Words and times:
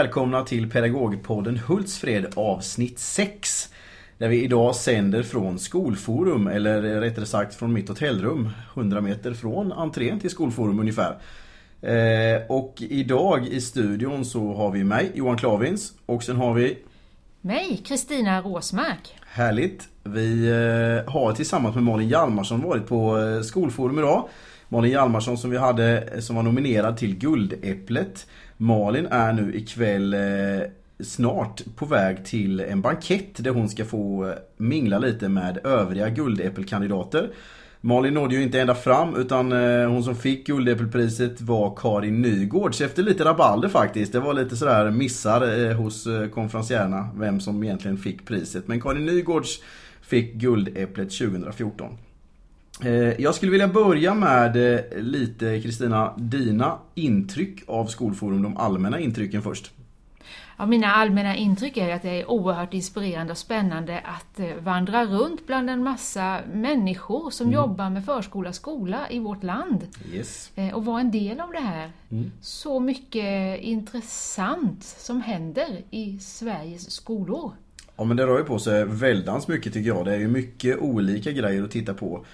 välkomna 0.00 0.44
till 0.44 0.70
Pedagogpodden 0.70 1.56
Hultsfred 1.56 2.26
avsnitt 2.36 2.98
6. 2.98 3.68
Där 4.18 4.28
vi 4.28 4.44
idag 4.44 4.76
sänder 4.76 5.22
från 5.22 5.58
Skolforum, 5.58 6.46
eller 6.46 6.82
rättare 6.82 7.26
sagt 7.26 7.54
från 7.54 7.72
mitt 7.72 7.88
hotellrum. 7.88 8.50
100 8.74 9.00
meter 9.00 9.34
från 9.34 9.72
entrén 9.72 10.20
till 10.20 10.30
Skolforum 10.30 10.80
ungefär. 10.80 11.18
Eh, 11.82 12.42
och 12.48 12.74
idag 12.78 13.46
i 13.46 13.60
studion 13.60 14.24
så 14.24 14.54
har 14.54 14.70
vi 14.70 14.84
mig, 14.84 15.10
Johan 15.14 15.36
Klavins, 15.36 15.92
och 16.06 16.22
sen 16.22 16.36
har 16.36 16.54
vi 16.54 16.78
mig, 17.40 17.82
Kristina 17.86 18.40
Råsmark. 18.40 19.14
Härligt! 19.26 19.88
Vi 20.04 20.48
eh, 20.48 21.12
har 21.12 21.32
tillsammans 21.32 21.74
med 21.74 21.84
Malin 21.84 22.08
Hjalmarsson 22.08 22.62
varit 22.62 22.86
på 22.86 23.18
eh, 23.18 23.42
Skolforum 23.42 23.98
idag. 23.98 24.28
Malin 24.68 24.90
Hjalmarsson 24.90 25.38
som 25.38 25.50
vi 25.50 25.56
hade 25.56 26.22
som 26.22 26.36
var 26.36 26.42
nominerad 26.42 26.96
till 26.96 27.16
Guldäpplet. 27.16 28.26
Malin 28.62 29.06
är 29.06 29.32
nu 29.32 29.54
ikväll 29.54 30.14
eh, 30.14 30.20
snart 31.00 31.62
på 31.76 31.86
väg 31.86 32.24
till 32.24 32.60
en 32.60 32.80
bankett 32.80 33.44
där 33.44 33.50
hon 33.50 33.68
ska 33.68 33.84
få 33.84 34.28
eh, 34.28 34.34
mingla 34.56 34.98
lite 34.98 35.28
med 35.28 35.66
övriga 35.66 36.08
Guldäppelkandidater. 36.08 37.30
Malin 37.80 38.14
nådde 38.14 38.34
ju 38.34 38.42
inte 38.42 38.60
ända 38.60 38.74
fram 38.74 39.14
utan 39.14 39.52
eh, 39.52 39.88
hon 39.88 40.04
som 40.04 40.16
fick 40.16 40.46
Guldäppelpriset 40.46 41.40
var 41.40 41.76
Karin 41.76 42.22
Nygårds 42.22 42.80
efter 42.80 43.02
lite 43.02 43.24
rabalder 43.24 43.68
faktiskt. 43.68 44.12
Det 44.12 44.20
var 44.20 44.34
lite 44.34 44.56
sådär 44.56 44.90
missar 44.90 45.66
eh, 45.66 45.76
hos 45.76 46.06
eh, 46.06 46.28
konferencierna 46.28 47.08
vem 47.16 47.40
som 47.40 47.64
egentligen 47.64 47.98
fick 47.98 48.26
priset. 48.26 48.68
Men 48.68 48.80
Karin 48.80 49.06
Nygårds 49.06 49.62
fick 50.00 50.34
Guldäpplet 50.34 51.10
2014. 51.10 51.98
Eh, 52.84 53.20
jag 53.20 53.34
skulle 53.34 53.52
vilja 53.52 53.68
börja 53.68 54.14
med 54.14 54.74
eh, 54.74 54.80
lite 54.96 55.60
Kristina, 55.60 56.14
dina 56.16 56.78
intryck 56.94 57.62
av 57.66 57.86
Skolforum, 57.86 58.42
de 58.42 58.56
allmänna 58.56 59.00
intrycken 59.00 59.42
först. 59.42 59.72
Ja, 60.58 60.66
mina 60.66 60.86
allmänna 60.86 61.36
intryck 61.36 61.76
är 61.76 61.94
att 61.94 62.02
det 62.02 62.20
är 62.20 62.30
oerhört 62.30 62.74
inspirerande 62.74 63.32
och 63.32 63.38
spännande 63.38 63.98
att 63.98 64.40
eh, 64.40 64.54
vandra 64.62 65.04
runt 65.04 65.46
bland 65.46 65.70
en 65.70 65.82
massa 65.82 66.40
människor 66.52 67.30
som 67.30 67.46
mm. 67.46 67.54
jobbar 67.54 67.90
med 67.90 68.04
förskola 68.04 68.48
och 68.48 68.54
skola 68.54 69.10
i 69.10 69.18
vårt 69.18 69.42
land. 69.42 69.86
Yes. 70.12 70.52
Och 70.74 70.84
vara 70.84 71.00
en 71.00 71.10
del 71.10 71.40
av 71.40 71.52
det 71.52 71.60
här. 71.60 71.90
Mm. 72.10 72.30
Så 72.40 72.80
mycket 72.80 73.60
intressant 73.60 74.84
som 74.84 75.20
händer 75.20 75.82
i 75.90 76.18
Sveriges 76.18 76.90
skolor. 76.90 77.52
Ja 77.96 78.04
men 78.04 78.16
det 78.16 78.26
rör 78.26 78.38
ju 78.38 78.44
på 78.44 78.58
sig 78.58 78.84
väldans 78.84 79.48
mycket 79.48 79.72
tycker 79.72 79.88
jag. 79.88 80.04
Det 80.04 80.14
är 80.14 80.18
ju 80.18 80.28
mycket 80.28 80.78
olika 80.78 81.32
grejer 81.32 81.62
att 81.62 81.70
titta 81.70 81.94
på. 81.94 82.24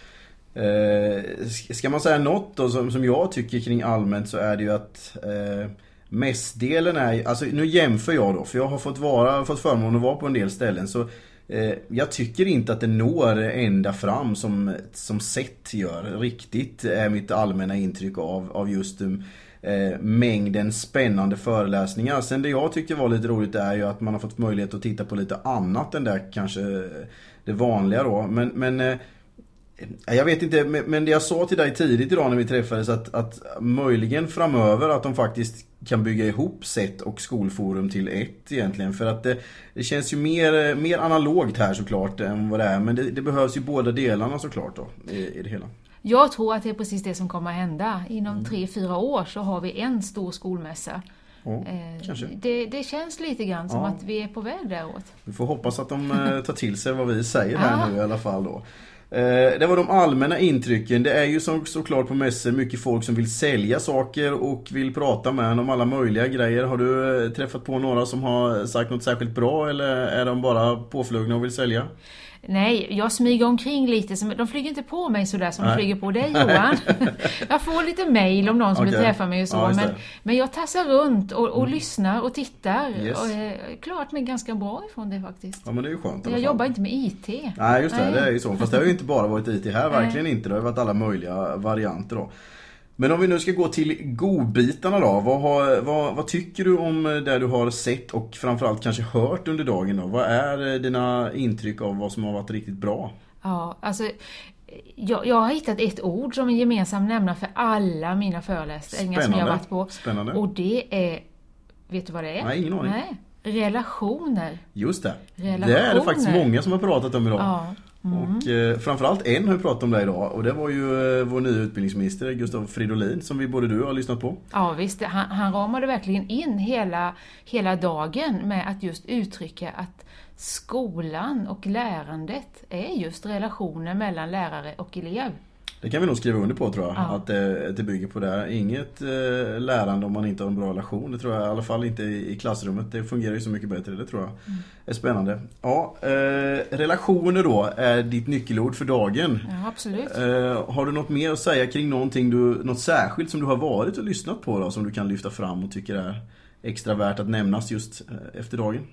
Eh, 0.57 1.47
ska 1.75 1.91
man 1.91 2.01
säga 2.01 2.19
något 2.19 2.57
då 2.57 2.69
som, 2.69 2.91
som 2.91 3.05
jag 3.05 3.33
tycker 3.33 3.61
kring 3.61 3.83
allmänt 3.83 4.29
så 4.29 4.39
är 4.39 4.57
det 4.57 4.63
ju 4.63 4.73
att 4.73 5.17
eh, 5.23 5.71
Mestdelen 6.09 6.97
är, 6.97 7.29
alltså 7.29 7.45
nu 7.45 7.67
jämför 7.67 8.13
jag 8.13 8.35
då 8.35 8.45
för 8.45 8.59
jag 8.59 8.67
har 8.67 8.79
fått, 8.79 8.99
vara, 8.99 9.45
fått 9.45 9.61
förmånen 9.61 9.97
att 9.97 10.03
vara 10.03 10.17
på 10.17 10.27
en 10.27 10.33
del 10.33 10.51
ställen 10.51 10.89
så 10.89 11.09
eh, 11.49 11.73
Jag 11.89 12.11
tycker 12.11 12.47
inte 12.47 12.73
att 12.73 12.81
det 12.81 12.87
når 12.87 13.39
ända 13.39 13.93
fram 13.93 14.37
som, 14.37 14.75
som 14.93 15.21
sett 15.21 15.75
gör 15.75 16.19
riktigt 16.19 16.85
är 16.85 17.09
mitt 17.09 17.31
allmänna 17.31 17.77
intryck 17.77 18.19
av, 18.19 18.53
av 18.53 18.71
just 18.71 19.01
eh, 19.01 19.99
mängden 20.01 20.73
spännande 20.73 21.37
föreläsningar. 21.37 22.21
Sen 22.21 22.43
det 22.43 22.49
jag 22.49 22.73
tyckte 22.73 22.95
var 22.95 23.09
lite 23.09 23.29
roligt 23.29 23.55
är 23.55 23.75
ju 23.75 23.83
att 23.83 24.01
man 24.01 24.15
har 24.15 24.21
fått 24.21 24.39
möjlighet 24.39 24.75
att 24.75 24.83
titta 24.83 25.05
på 25.05 25.15
lite 25.15 25.37
annat 25.45 25.95
än 25.95 26.05
det 26.05 26.21
kanske 26.33 26.61
det 27.45 27.53
vanliga 27.53 28.03
då. 28.03 28.23
Men, 28.23 28.49
men 28.49 28.81
eh, 28.81 28.97
jag 30.07 30.25
vet 30.25 30.43
inte, 30.43 30.65
men 30.65 31.05
det 31.05 31.11
jag 31.11 31.23
sa 31.23 31.47
till 31.47 31.57
dig 31.57 31.75
tidigt 31.75 32.13
idag 32.13 32.31
när 32.31 32.37
vi 32.37 32.45
träffades 32.45 32.89
att, 32.89 33.15
att 33.15 33.41
möjligen 33.61 34.29
framöver 34.29 34.89
att 34.89 35.03
de 35.03 35.15
faktiskt 35.15 35.67
kan 35.87 36.05
bygga 36.05 36.25
ihop 36.25 36.67
SET 36.67 37.01
och 37.01 37.21
Skolforum 37.21 37.91
till 37.91 38.09
ett 38.09 38.53
egentligen. 38.53 38.93
För 38.93 39.07
att 39.07 39.23
det, 39.23 39.39
det 39.75 39.83
känns 39.83 40.13
ju 40.13 40.17
mer, 40.17 40.75
mer 40.75 40.99
analogt 40.99 41.59
här 41.59 41.75
såklart 41.75 42.21
än 42.21 42.49
vad 42.49 42.61
det 42.61 42.65
är. 42.65 42.81
Men 42.81 42.97
det, 42.97 43.03
det 43.11 43.23
behövs 43.23 43.57
ju 43.57 43.61
båda 43.61 43.93
delarna 43.93 44.39
såklart 44.39 44.77
då 44.77 44.87
i, 45.13 45.27
i, 45.27 45.43
det 45.43 45.51
hela. 45.51 45.67
Jag 46.03 46.33
tror 46.33 46.55
att 46.55 46.63
det 46.63 46.71
är 46.71 46.75
precis 46.75 47.03
det 47.03 47.15
som 47.15 47.29
kommer 47.29 47.51
att 47.51 47.57
hända. 47.57 48.05
Inom 48.09 48.33
mm. 48.33 48.45
tre, 48.45 48.67
fyra 48.67 48.97
år 48.97 49.25
så 49.25 49.41
har 49.41 49.61
vi 49.61 49.81
en 49.81 50.03
stor 50.03 50.33
skolmässa. 50.33 51.03
Eh, 51.47 52.15
det, 52.35 52.67
det, 52.67 52.83
känns 52.83 53.21
lite 53.21 53.45
grann 53.45 53.69
som 53.69 53.79
ja. 53.79 53.87
att 53.87 54.03
vi 54.03 54.23
är 54.23 54.29
på 54.29 54.41
väg 54.41 54.69
däråt. 54.69 55.05
Vi 55.25 55.33
får 55.33 55.47
hoppas 55.47 55.79
att 55.79 55.89
de 55.89 56.11
eh, 56.11 56.41
tar 56.41 56.53
till 56.53 56.81
sig 56.81 56.93
vad 56.93 57.07
vi 57.07 57.25
säger 57.25 57.57
här 57.57 57.91
nu 57.91 57.97
i 57.97 58.01
alla 58.01 58.19
fall 58.19 58.45
då. 58.45 58.63
Eh, 59.11 59.59
det 59.59 59.67
var 59.67 59.77
de 59.77 59.91
allmänna 59.91 60.39
intrycken. 60.39 61.03
Det 61.03 61.13
är 61.13 61.25
ju 61.25 61.41
som, 61.41 61.67
såklart 61.67 62.09
på 62.09 62.15
mässor 62.15 62.53
mycket 62.53 62.81
folk 62.81 63.05
som 63.05 63.15
vill 63.15 63.31
sälja 63.35 63.81
saker 63.81 64.33
och 64.33 64.69
vill 64.73 64.95
prata 64.95 65.33
med 65.33 65.51
en 65.53 65.59
om 65.59 65.71
alla 65.71 65.85
möjliga 65.85 66.27
grejer. 66.27 66.65
Har 66.65 66.77
du 66.77 67.25
eh, 67.25 67.31
träffat 67.33 67.65
på 67.65 67.79
några 67.79 68.07
som 68.07 68.23
har 68.23 68.67
sagt 68.67 68.91
något 68.91 69.03
särskilt 69.03 69.35
bra 69.35 69.71
eller 69.71 69.87
är 70.07 70.25
de 70.27 70.43
bara 70.43 70.77
påflugna 70.77 71.37
och 71.37 71.45
vill 71.45 71.53
sälja? 71.53 71.89
Nej, 72.49 72.87
jag 72.91 73.13
smyger 73.13 73.47
omkring 73.47 73.87
lite. 73.87 74.17
Som, 74.17 74.33
de 74.37 74.49
flyger 74.49 74.69
inte 74.69 74.83
på 74.83 75.09
mig 75.09 75.27
sådär 75.27 75.51
som 75.51 75.65
Nej. 75.65 75.75
de 75.75 75.81
flyger 75.81 75.97
på 75.97 76.11
dig 76.11 76.31
Johan. 76.33 76.77
jag 77.49 77.63
får 77.63 77.87
lite 77.87 78.11
mail 78.11 78.49
om 78.49 78.59
någon 78.59 78.77
som 78.77 78.85
okay. 78.85 78.97
vill 78.97 79.05
träffa 79.05 79.27
mig 79.27 79.43
och 79.43 79.49
så. 79.49 79.57
Ja, 79.57 79.73
men, 79.77 79.91
men 80.23 80.37
jag 80.37 80.53
tassar 80.53 80.85
runt 80.85 81.33
och, 81.33 81.49
och 81.49 81.63
mm. 81.63 81.75
lyssnar 81.75 82.21
och 82.21 82.35
tittar. 82.35 82.91
Yes. 83.03 83.21
Och 83.21 83.31
eh, 83.31 83.53
klarat 83.81 84.13
mig 84.13 84.23
ganska 84.23 84.55
bra 84.55 84.83
ifrån 84.91 85.11
det 85.11 85.21
faktiskt. 85.21 85.63
Ja 85.65 85.73
men 85.73 85.83
det 85.85 85.89
är 85.89 85.91
ju 85.91 85.99
skönt. 85.99 86.27
Jag 86.31 86.41
jobbar 86.41 86.65
inte 86.65 86.81
med 86.81 86.93
IT. 86.93 87.29
Nej 87.57 87.83
just 87.83 87.97
det, 87.97 88.05
Nej. 88.05 88.13
det 88.13 88.21
är 88.21 88.31
ju 88.31 88.41
så. 88.41 88.57
Fast 88.57 88.73
det 88.73 88.79
har 88.79 88.85
ju 88.85 88.91
inte 88.91 89.05
bara 89.05 89.27
varit 89.27 89.49
IT 89.49 89.73
här, 89.73 89.89
verkligen 89.89 90.25
Nej. 90.25 90.33
inte. 90.33 90.49
Det 90.49 90.55
har 90.55 90.63
varit 90.63 90.79
alla 90.79 90.95
möjliga 90.95 91.57
varianter 91.57 92.17
då. 92.17 92.31
Men 92.97 93.13
om 93.13 93.21
vi 93.21 93.29
nu 93.29 93.39
ska 93.39 93.53
gå 93.53 93.69
till 93.69 93.99
godbitarna 94.03 95.01
då. 95.01 95.21
Vad, 95.21 95.41
har, 95.41 95.81
vad, 95.81 96.17
vad, 96.17 96.27
tycker 96.27 96.65
du 96.65 96.77
om 96.77 97.03
det 97.03 97.39
du 97.39 97.47
har 97.47 97.71
sett 97.71 98.11
och 98.11 98.35
framförallt 98.35 98.83
kanske 98.83 99.03
hört 99.03 99.49
under 99.49 99.65
dagen 99.65 99.97
då? 99.97 100.07
Vad 100.07 100.25
är 100.25 100.79
dina 100.79 101.33
intryck 101.35 101.81
av 101.81 101.99
vad 101.99 102.13
som 102.13 102.25
har 102.25 102.33
varit 102.33 102.51
riktigt 102.51 102.75
bra? 102.75 103.13
Ja, 103.43 103.77
alltså 103.81 104.05
jag, 104.95 105.27
jag 105.27 105.41
har 105.41 105.49
hittat 105.49 105.81
ett 105.81 106.01
ord 106.01 106.35
som 106.35 106.49
en 106.49 106.57
gemensam 106.57 107.09
nämnare 107.09 107.37
för 107.37 107.49
alla 107.55 108.15
mina 108.15 108.43
föreläsningar 108.43 109.21
som 109.21 109.33
jag 109.33 109.41
har 109.41 109.49
varit 109.49 109.69
på. 109.69 109.87
Spännande. 109.91 110.33
Och 110.33 110.49
det 110.49 110.85
är, 110.91 111.21
vet 111.89 112.07
du 112.07 112.13
vad 112.13 112.25
det 112.25 112.39
är? 112.39 112.45
Nej, 112.45 112.61
ingen 112.61 112.73
aning. 112.73 112.93
Nej. 112.93 113.17
Relationer. 113.43 114.59
Just 114.73 115.03
det. 115.03 115.15
Relationer. 115.35 115.67
Det 115.67 115.79
är 115.79 115.95
det 115.95 116.03
faktiskt 116.03 116.31
många 116.31 116.63
som 116.63 116.73
har 116.73 116.79
pratat 116.79 117.15
om 117.15 117.27
idag. 117.27 117.41
Ja. 117.41 117.75
Mm. 118.07 118.37
Och 118.37 118.47
eh, 118.47 118.79
framförallt 118.79 119.27
en 119.27 119.49
har 119.49 119.57
vi 119.57 119.63
pratat 119.63 119.83
om 119.83 119.91
det 119.91 120.03
idag 120.03 120.33
och 120.33 120.43
det 120.43 120.53
var 120.53 120.69
ju 120.69 121.19
eh, 121.19 121.25
vår 121.25 121.41
nya 121.41 121.63
utbildningsminister 121.63 122.33
Gustav 122.33 122.67
Fridolin 122.67 123.23
som 123.23 123.39
vi 123.39 123.49
både 123.49 123.69
du 123.69 123.83
har 123.83 123.93
lyssnat 123.93 124.21
på. 124.21 124.37
Ja 124.53 124.73
visst, 124.73 125.03
han, 125.03 125.31
han 125.31 125.53
ramade 125.53 125.87
verkligen 125.87 126.29
in 126.29 126.59
hela, 126.59 127.15
hela 127.45 127.77
dagen 127.77 128.35
med 128.45 128.69
att 128.69 128.83
just 128.83 129.07
uttrycka 129.07 129.71
att 129.71 130.07
skolan 130.37 131.47
och 131.47 131.67
lärandet 131.67 132.65
är 132.69 132.93
just 133.03 133.27
relationer 133.27 133.95
mellan 133.95 134.31
lärare 134.31 134.75
och 134.77 134.97
elev. 134.97 135.31
Det 135.87 135.91
kan 135.91 136.01
vi 136.01 136.07
nog 136.07 136.17
skriva 136.17 136.39
under 136.39 136.55
på 136.55 136.73
tror 136.73 136.87
jag. 136.87 136.95
Ja. 136.97 137.17
Att 137.17 137.27
det, 137.27 137.73
det 137.73 137.83
bygger 137.83 138.07
på 138.07 138.21
det. 138.21 138.55
Inget 138.55 139.03
eh, 139.03 139.61
lärande 139.61 140.07
om 140.07 140.13
man 140.13 140.27
inte 140.27 140.43
har 140.43 140.51
en 140.51 140.57
bra 140.57 140.71
relation. 140.71 141.13
Det 141.13 141.19
tror 141.19 141.35
jag 141.35 141.43
i 141.43 141.47
alla 141.47 141.63
fall 141.63 141.85
inte 141.85 142.03
i, 142.03 142.33
i 142.33 142.39
klassrummet. 142.39 142.93
Det 142.93 143.05
fungerar 143.05 143.35
ju 143.35 143.41
så 143.41 143.51
mycket 143.51 143.69
bättre. 143.69 143.93
Det 143.93 144.07
tror 144.07 144.23
jag 144.23 144.31
mm. 144.31 144.59
är 144.87 144.93
spännande. 144.93 145.41
Ja, 145.63 145.97
eh, 146.01 146.77
relationer 146.77 147.43
då 147.43 147.71
är 147.77 148.03
ditt 148.03 148.27
nyckelord 148.27 148.75
för 148.75 148.85
dagen. 148.85 149.39
Ja, 149.49 149.69
absolut. 149.69 150.19
Eh, 150.19 150.73
har 150.73 150.87
du 150.87 150.93
något 150.93 151.09
mer 151.09 151.33
att 151.33 151.39
säga 151.39 151.67
kring 151.67 151.89
någonting 151.89 152.31
du, 152.31 152.65
något 152.65 152.81
särskilt 152.81 153.31
som 153.31 153.41
du 153.41 153.47
har 153.47 153.57
varit 153.57 153.99
och 153.99 154.05
lyssnat 154.05 154.43
på 154.43 154.59
då, 154.59 154.71
som 154.71 154.85
du 154.85 154.91
kan 154.91 155.09
lyfta 155.09 155.31
fram 155.31 155.65
och 155.65 155.73
tycker 155.73 155.95
är 155.95 156.21
extra 156.63 156.95
värt 156.95 157.19
att 157.19 157.29
nämnas 157.29 157.71
just 157.71 158.01
eh, 158.11 158.41
efter 158.41 158.57
dagen? 158.57 158.87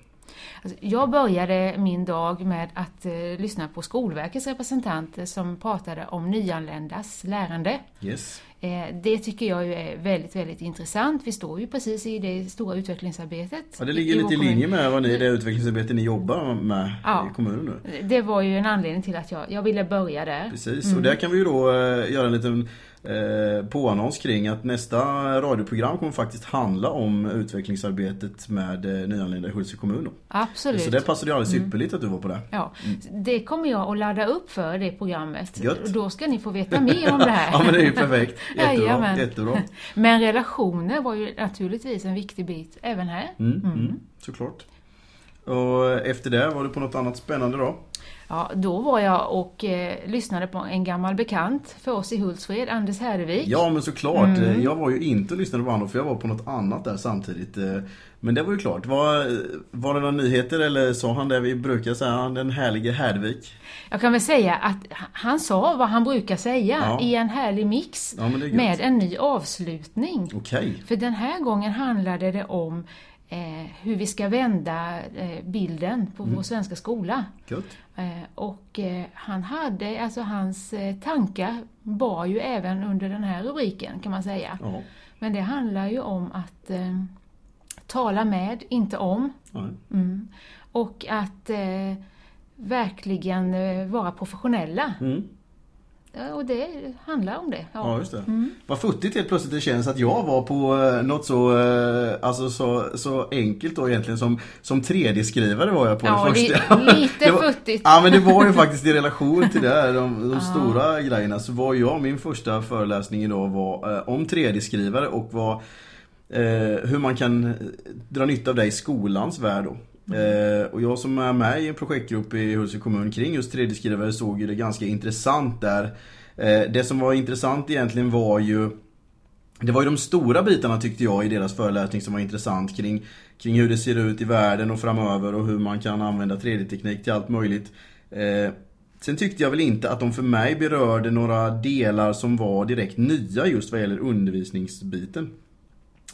Alltså, 0.62 0.78
jag 0.80 1.10
började 1.10 1.74
min 1.78 2.04
dag 2.04 2.46
med 2.46 2.68
att 2.74 3.06
eh, 3.06 3.12
lyssna 3.38 3.68
på 3.68 3.82
Skolverkets 3.82 4.46
representanter 4.46 5.26
som 5.26 5.56
pratade 5.56 6.06
om 6.08 6.30
nyanländas 6.30 7.24
lärande. 7.24 7.80
Yes. 8.00 8.42
Eh, 8.64 8.94
det 9.02 9.18
tycker 9.18 9.46
jag 9.46 9.66
är 9.66 9.96
väldigt, 9.96 10.36
väldigt 10.36 10.60
intressant. 10.60 11.22
Vi 11.24 11.32
står 11.32 11.60
ju 11.60 11.66
precis 11.66 12.06
i 12.06 12.18
det 12.18 12.50
stora 12.50 12.76
utvecklingsarbetet. 12.76 13.64
Ja, 13.78 13.84
det 13.84 13.92
ligger 13.92 14.14
lite 14.14 14.34
i 14.34 14.36
linje 14.36 14.68
med 14.68 14.90
vad 14.90 15.02
ni, 15.02 15.16
det 15.16 15.26
utvecklingsarbete 15.26 15.94
ni 15.94 16.02
jobbar 16.02 16.54
med 16.54 16.92
ja, 17.04 17.28
i 17.30 17.34
kommunen 17.34 17.64
nu. 17.64 18.02
Det 18.02 18.22
var 18.22 18.40
ju 18.40 18.58
en 18.58 18.66
anledning 18.66 19.02
till 19.02 19.16
att 19.16 19.30
jag, 19.30 19.50
jag 19.50 19.62
ville 19.62 19.84
börja 19.84 20.24
där. 20.24 20.50
Precis, 20.50 20.84
mm. 20.84 20.96
och 20.96 21.02
där 21.02 21.14
kan 21.14 21.30
vi 21.30 21.38
ju 21.38 21.44
då 21.44 21.70
eh, 21.70 22.12
göra 22.12 22.26
en 22.26 22.32
liten 22.32 22.68
eh, 23.04 23.66
påannons 23.66 24.18
kring 24.18 24.48
att 24.48 24.64
nästa 24.64 25.00
radioprogram 25.40 25.98
kommer 25.98 26.12
faktiskt 26.12 26.44
handla 26.44 26.90
om 26.90 27.26
utvecklingsarbetet 27.26 28.48
med 28.48 28.84
eh, 28.84 29.08
nyanlända 29.08 29.48
i 29.48 29.52
Hultsfred 29.52 29.80
kommun. 29.80 30.04
Då. 30.04 30.10
Absolut. 30.28 30.82
Så 30.82 30.90
det 30.90 31.00
passade 31.00 31.30
ju 31.30 31.34
alldeles 31.34 31.54
mm. 31.54 31.68
ypperligt 31.68 31.92
mm. 31.92 31.98
att 31.98 32.02
du 32.02 32.12
var 32.12 32.22
på 32.22 32.28
det. 32.28 32.40
Ja, 32.50 32.72
mm. 32.84 33.24
det 33.24 33.44
kommer 33.44 33.70
jag 33.70 33.90
att 33.90 33.98
ladda 33.98 34.26
upp 34.26 34.50
för 34.50 34.78
det 34.78 34.90
programmet. 34.90 35.64
Gött. 35.64 35.86
Då 35.86 36.10
ska 36.10 36.26
ni 36.26 36.38
få 36.38 36.50
veta 36.50 36.80
mer 36.80 37.12
om 37.12 37.18
det 37.18 37.30
här. 37.30 37.52
ja 37.52 37.62
men 37.64 37.72
det 37.72 37.80
är 37.80 37.84
ju 37.84 37.92
perfekt. 37.92 38.40
Jättebra. 38.56 39.16
Jättebra. 39.18 39.62
Men 39.94 40.20
relationer 40.20 41.00
var 41.00 41.14
ju 41.14 41.34
naturligtvis 41.34 42.04
en 42.04 42.14
viktig 42.14 42.46
bit 42.46 42.78
även 42.82 43.08
här. 43.08 43.30
Mm, 43.38 43.52
mm. 43.52 43.72
mm. 43.72 44.00
Såklart. 44.18 44.64
Och 45.44 46.06
efter 46.06 46.30
det, 46.30 46.50
var 46.50 46.62
du 46.62 46.68
på 46.68 46.80
något 46.80 46.94
annat 46.94 47.16
spännande 47.16 47.56
då? 47.56 47.78
Ja, 48.28 48.50
då 48.54 48.80
var 48.80 49.00
jag 49.00 49.32
och 49.32 49.64
eh, 49.64 49.96
lyssnade 50.06 50.46
på 50.46 50.58
en 50.58 50.84
gammal 50.84 51.14
bekant 51.14 51.76
för 51.80 51.92
oss 51.92 52.12
i 52.12 52.18
Hultsfred, 52.18 52.68
Anders 52.68 53.00
Härvik. 53.00 53.48
Ja, 53.48 53.70
men 53.70 53.82
såklart. 53.82 54.38
Mm. 54.38 54.62
Jag 54.62 54.76
var 54.76 54.90
ju 54.90 55.00
inte 55.00 55.34
och 55.34 55.40
lyssnade 55.40 55.64
på 55.64 55.70
honom 55.70 55.88
för 55.88 55.98
jag 55.98 56.04
var 56.04 56.14
på 56.14 56.26
något 56.26 56.48
annat 56.48 56.84
där 56.84 56.96
samtidigt. 56.96 57.56
Eh, 57.56 57.82
men 58.24 58.34
det 58.34 58.42
var 58.42 58.52
ju 58.52 58.58
klart. 58.58 58.86
Var, 58.86 59.38
var 59.70 59.94
det 59.94 60.00
några 60.00 60.12
nyheter 60.12 60.60
eller 60.60 60.92
sa 60.92 61.12
han 61.12 61.28
det 61.28 61.40
vi 61.40 61.54
brukar 61.54 61.94
säga, 61.94 62.28
den 62.28 62.50
härlige 62.50 62.92
Härvik? 62.92 63.52
Jag 63.90 64.00
kan 64.00 64.12
väl 64.12 64.20
säga 64.20 64.54
att 64.54 64.76
han 65.12 65.40
sa 65.40 65.76
vad 65.76 65.88
han 65.88 66.04
brukar 66.04 66.36
säga 66.36 66.78
ja. 66.78 67.00
i 67.00 67.14
en 67.14 67.28
härlig 67.28 67.66
mix 67.66 68.14
ja, 68.18 68.28
med 68.52 68.80
en 68.80 68.98
ny 68.98 69.16
avslutning. 69.16 70.30
Okay. 70.34 70.72
För 70.86 70.96
den 70.96 71.12
här 71.12 71.40
gången 71.40 71.72
handlade 71.72 72.32
det 72.32 72.44
om 72.44 72.78
eh, 72.78 72.84
hur 73.82 73.96
vi 73.96 74.06
ska 74.06 74.28
vända 74.28 75.00
eh, 75.16 75.44
bilden 75.44 76.06
på 76.16 76.22
mm. 76.22 76.34
vår 76.34 76.42
svenska 76.42 76.76
skola. 76.76 77.24
Eh, 77.96 78.22
och 78.34 78.78
eh, 78.78 79.04
han 79.14 79.42
hade, 79.42 80.02
alltså 80.02 80.20
hans 80.20 80.72
eh, 80.72 80.96
tankar 80.96 81.62
var 81.82 82.26
ju 82.26 82.38
även 82.38 82.82
under 82.82 83.08
den 83.08 83.24
här 83.24 83.42
rubriken 83.42 84.00
kan 84.00 84.12
man 84.12 84.22
säga. 84.22 84.58
Ja. 84.62 84.82
Men 85.18 85.32
det 85.32 85.40
handlar 85.40 85.88
ju 85.88 86.00
om 86.00 86.32
att 86.32 86.70
eh, 86.70 87.04
tala 87.86 88.24
med, 88.24 88.62
inte 88.68 88.98
om. 88.98 89.32
Mm. 89.90 90.28
Och 90.72 91.06
att 91.10 91.50
verkligen 92.56 93.52
vara 93.90 94.12
professionella. 94.12 94.94
Mm. 95.00 95.28
Och 96.34 96.44
det 96.44 96.66
handlar 97.06 97.36
om 97.38 97.50
det. 97.50 97.66
Ja, 97.72 97.80
ja 97.88 97.98
just 97.98 98.10
det. 98.10 98.18
Mm. 98.18 98.50
Vad 98.66 98.80
futtigt 98.80 99.14
helt 99.14 99.28
plötsligt 99.28 99.52
det 99.52 99.60
känns 99.60 99.86
att 99.86 99.98
jag 99.98 100.22
var 100.22 100.42
på 100.42 100.82
eh, 100.82 101.02
något 101.02 101.26
så, 101.26 101.58
eh, 101.58 102.14
alltså 102.22 102.50
så, 102.50 102.86
så 102.94 103.28
enkelt 103.30 103.76
då 103.76 103.88
egentligen 103.88 104.18
som, 104.18 104.40
som 104.62 104.82
3D-skrivare 104.82 105.70
var 105.70 105.88
jag 105.88 105.98
på 105.98 106.06
ja, 106.06 106.24
det 106.24 106.34
första. 106.34 106.76
lite 106.76 107.32
var, 107.32 107.42
futtigt. 107.42 107.82
Ja 107.84 108.00
men 108.02 108.12
det 108.12 108.18
var 108.18 108.46
ju 108.46 108.52
faktiskt 108.52 108.86
i 108.86 108.92
relation 108.92 109.50
till 109.50 109.62
det 109.62 109.68
här, 109.68 109.92
de, 109.92 110.30
de 110.30 110.40
stora 110.52 111.02
grejerna 111.02 111.38
så 111.38 111.52
var 111.52 111.74
jag, 111.74 112.00
min 112.02 112.18
första 112.18 112.62
föreläsning 112.62 113.24
idag 113.24 113.48
var 113.48 113.96
eh, 113.96 114.08
om 114.08 114.26
3D-skrivare 114.26 115.06
och 115.06 115.28
vad, 115.32 115.52
eh, 116.28 116.88
hur 116.88 116.98
man 116.98 117.16
kan 117.16 117.54
dra 118.08 118.26
nytta 118.26 118.50
av 118.50 118.56
det 118.56 118.64
i 118.64 118.70
skolans 118.70 119.38
värld 119.38 119.64
då. 119.64 119.76
Mm. 120.08 120.60
Eh, 120.60 120.66
och 120.66 120.82
jag 120.82 120.98
som 120.98 121.18
är 121.18 121.32
med 121.32 121.62
i 121.62 121.68
en 121.68 121.74
projektgrupp 121.74 122.34
i 122.34 122.54
Hultsfred 122.54 122.82
kommun 122.82 123.10
kring 123.10 123.34
just 123.34 123.54
3D-skrivare 123.54 124.12
såg 124.12 124.40
ju 124.40 124.46
det 124.46 124.54
ganska 124.54 124.86
intressant 124.86 125.60
där. 125.60 125.84
Eh, 126.36 126.72
det 126.72 126.84
som 126.84 126.98
var 126.98 127.12
intressant 127.12 127.70
egentligen 127.70 128.10
var 128.10 128.38
ju 128.38 128.70
det 129.60 129.72
var 129.72 129.82
ju 129.82 129.84
de 129.84 129.96
stora 129.96 130.42
bitarna 130.42 130.80
tyckte 130.80 131.04
jag 131.04 131.26
i 131.26 131.28
deras 131.28 131.56
föreläsning 131.56 132.02
som 132.02 132.12
var 132.12 132.20
intressant 132.20 132.76
kring, 132.76 133.06
kring 133.38 133.54
hur 133.54 133.68
det 133.68 133.78
ser 133.78 133.98
ut 133.98 134.20
i 134.20 134.24
världen 134.24 134.70
och 134.70 134.80
framöver 134.80 135.34
och 135.34 135.46
hur 135.46 135.58
man 135.58 135.80
kan 135.80 136.02
använda 136.02 136.36
3D-teknik 136.36 137.04
till 137.04 137.12
allt 137.12 137.28
möjligt. 137.28 137.72
Eh, 138.10 138.52
sen 139.00 139.16
tyckte 139.16 139.42
jag 139.42 139.50
väl 139.50 139.60
inte 139.60 139.90
att 139.90 140.00
de 140.00 140.12
för 140.12 140.22
mig 140.22 140.56
berörde 140.56 141.10
några 141.10 141.50
delar 141.50 142.12
som 142.12 142.36
var 142.36 142.64
direkt 142.64 142.96
nya 142.96 143.46
just 143.46 143.72
vad 143.72 143.80
gäller 143.80 143.98
undervisningsbiten. 143.98 145.30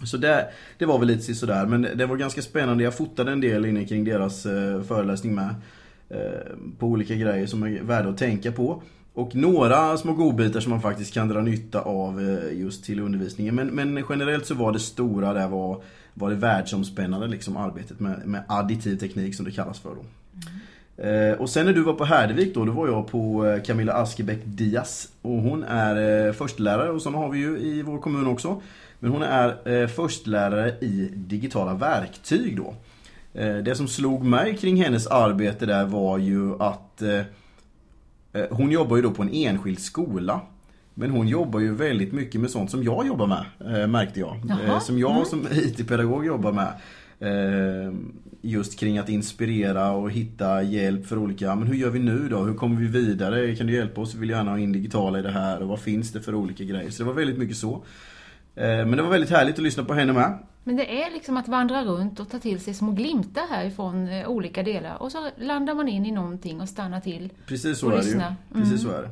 Så 0.05 0.17
det, 0.17 0.51
det 0.79 0.87
var 0.87 0.99
väl 0.99 1.09
lite 1.09 1.35
sådär, 1.35 1.67
men 1.67 1.83
det 1.83 2.07
var 2.07 2.17
ganska 2.17 2.43
spännande. 2.43 2.85
Jag 2.85 2.97
fotade 2.97 3.33
en 3.33 3.41
del 3.41 3.67
inne 3.67 3.85
kring 3.85 4.05
deras 4.05 4.47
eh, 4.47 4.83
föreläsning 4.83 5.35
med. 5.35 5.55
Eh, 6.11 6.57
på 6.79 6.87
olika 6.87 7.15
grejer 7.15 7.47
som 7.47 7.63
är 7.63 7.83
värda 7.83 8.09
att 8.09 8.19
tänka 8.19 8.53
på. 8.53 8.83
Och 9.15 9.35
några 9.35 9.97
små 9.97 10.13
godbitar 10.13 10.61
som 10.61 10.71
man 10.71 10.83
faktiskt 10.83 11.15
kan 11.15 11.29
dra 11.29 11.41
nytta 11.41 11.81
av 11.81 12.21
eh, 12.21 12.59
just 12.59 12.85
till 12.85 13.01
undervisningen. 13.01 13.55
Men, 13.55 13.69
men, 13.69 14.05
generellt 14.09 14.47
så 14.47 14.55
var 14.55 14.73
det 14.73 14.79
stora 14.79 15.33
där 15.33 15.49
var, 15.49 15.83
var 16.15 16.31
det 16.31 16.37
världsomspännande 16.37 17.27
liksom 17.27 17.57
arbetet 17.57 18.01
med, 18.01 18.27
med 18.27 18.43
additiv 18.49 18.97
teknik 18.97 19.35
som 19.35 19.45
det 19.45 19.51
kallas 19.51 19.81
för 19.81 19.91
då. 19.95 20.05
Mm. 21.03 21.41
och 21.41 21.51
sen 21.51 21.67
när 21.67 21.73
du 21.73 21.83
var 21.83 21.95
på 21.95 22.05
Härdevik 22.05 22.55
då, 22.55 22.65
då 22.65 22.73
var 22.73 22.89
jag 22.89 23.07
på 23.07 23.59
Camilla 23.67 23.93
Askebäck 23.93 24.41
Diaz. 24.45 25.09
Och 25.23 25.43
hon 25.43 25.65
är 25.65 26.27
eh, 26.27 26.33
förstelärare 26.33 26.91
och 26.91 27.03
sådana 27.03 27.19
har 27.19 27.29
vi 27.29 27.39
ju 27.39 27.59
i 27.59 27.83
vår 27.83 27.99
kommun 27.99 28.27
också. 28.27 28.63
Men 29.01 29.11
hon 29.11 29.23
är 29.23 29.83
eh, 29.83 29.89
förstlärare 29.89 30.71
i 30.81 31.11
digitala 31.15 31.75
verktyg 31.75 32.57
då. 32.57 32.75
Eh, 33.35 33.57
det 33.57 33.75
som 33.75 33.89
slog 33.89 34.25
mig 34.25 34.57
kring 34.57 34.83
hennes 34.83 35.07
arbete 35.07 35.67
där 35.67 35.85
var 35.85 36.19
ju 36.19 36.63
att 36.63 37.03
eh, 37.03 37.23
hon 38.51 38.71
jobbar 38.71 38.97
ju 38.97 39.03
då 39.03 39.11
på 39.11 39.23
en 39.23 39.33
enskild 39.33 39.79
skola. 39.79 40.41
Men 40.95 41.11
hon 41.11 41.29
jobbar 41.29 41.61
ju 41.61 41.75
väldigt 41.75 42.13
mycket 42.13 42.41
med 42.41 42.51
sånt 42.51 42.71
som 42.71 42.83
jag 42.83 43.07
jobbar 43.07 43.27
med, 43.27 43.91
märkte 43.91 44.21
jag. 44.21 44.37
Eh, 44.67 44.81
som 44.81 44.99
jag 44.99 45.13
mm. 45.13 45.25
som 45.25 45.47
IT-pedagog 45.53 46.27
jobbar 46.27 46.53
med. 46.53 46.73
Just 48.43 48.79
kring 48.79 48.99
att 48.99 49.09
inspirera 49.09 49.91
och 49.93 50.11
hitta 50.11 50.63
hjälp 50.63 51.07
för 51.07 51.19
olika, 51.19 51.55
men 51.55 51.69
hur 51.69 51.75
gör 51.75 51.91
vi 51.91 51.99
nu 51.99 52.29
då? 52.29 52.39
Hur 52.39 52.55
kommer 52.55 52.81
vi 52.81 52.87
vidare? 52.87 53.57
Kan 53.57 53.67
du 53.67 53.73
hjälpa 53.73 54.01
oss? 54.01 54.15
Vi 54.15 54.19
vill 54.19 54.31
gärna 54.31 54.51
ha 54.51 54.59
in 54.59 54.73
digitala 54.73 55.19
i 55.19 55.23
det 55.23 55.31
här 55.31 55.63
och 55.63 55.69
vad 55.69 55.81
finns 55.81 56.13
det 56.13 56.21
för 56.21 56.35
olika 56.35 56.65
grejer? 56.65 56.91
Så 56.91 57.03
det 57.03 57.07
var 57.07 57.15
väldigt 57.15 57.39
mycket 57.39 57.57
så. 57.57 57.85
Eh, 58.57 58.65
men 58.65 58.91
det 58.91 59.03
var 59.03 59.11
väldigt 59.11 59.31
härligt 59.31 59.55
att 59.55 59.63
lyssna 59.63 59.85
på 59.85 59.95
henne 59.95 60.13
med. 60.13 60.39
Men 60.65 60.77
det 60.77 61.03
är 61.03 61.11
liksom 61.11 61.37
att 61.37 61.49
vandra 61.49 61.85
runt 61.85 62.21
och 62.21 62.31
ta 62.31 62.39
till 62.39 62.61
sig 62.61 62.75
små 62.75 62.93
glimtar 62.93 63.47
härifrån 63.51 64.09
eh, 64.09 64.29
olika 64.29 64.63
delar. 64.63 65.03
Och 65.03 65.13
så 65.13 65.31
landar 65.39 65.75
man 65.75 65.89
in 65.89 66.07
i 66.07 66.11
någonting 66.11 66.61
och 66.61 66.69
stannar 66.69 67.01
till 67.01 67.33
Precis 67.47 67.79
så 67.79 67.87
och 67.87 67.93
är 67.93 67.97
lyssnar. 67.97 68.35
det 68.53 68.59
ju. 68.59 68.63
Precis 68.63 68.85
mm. 68.85 68.93
så 68.93 68.99
är 68.99 69.09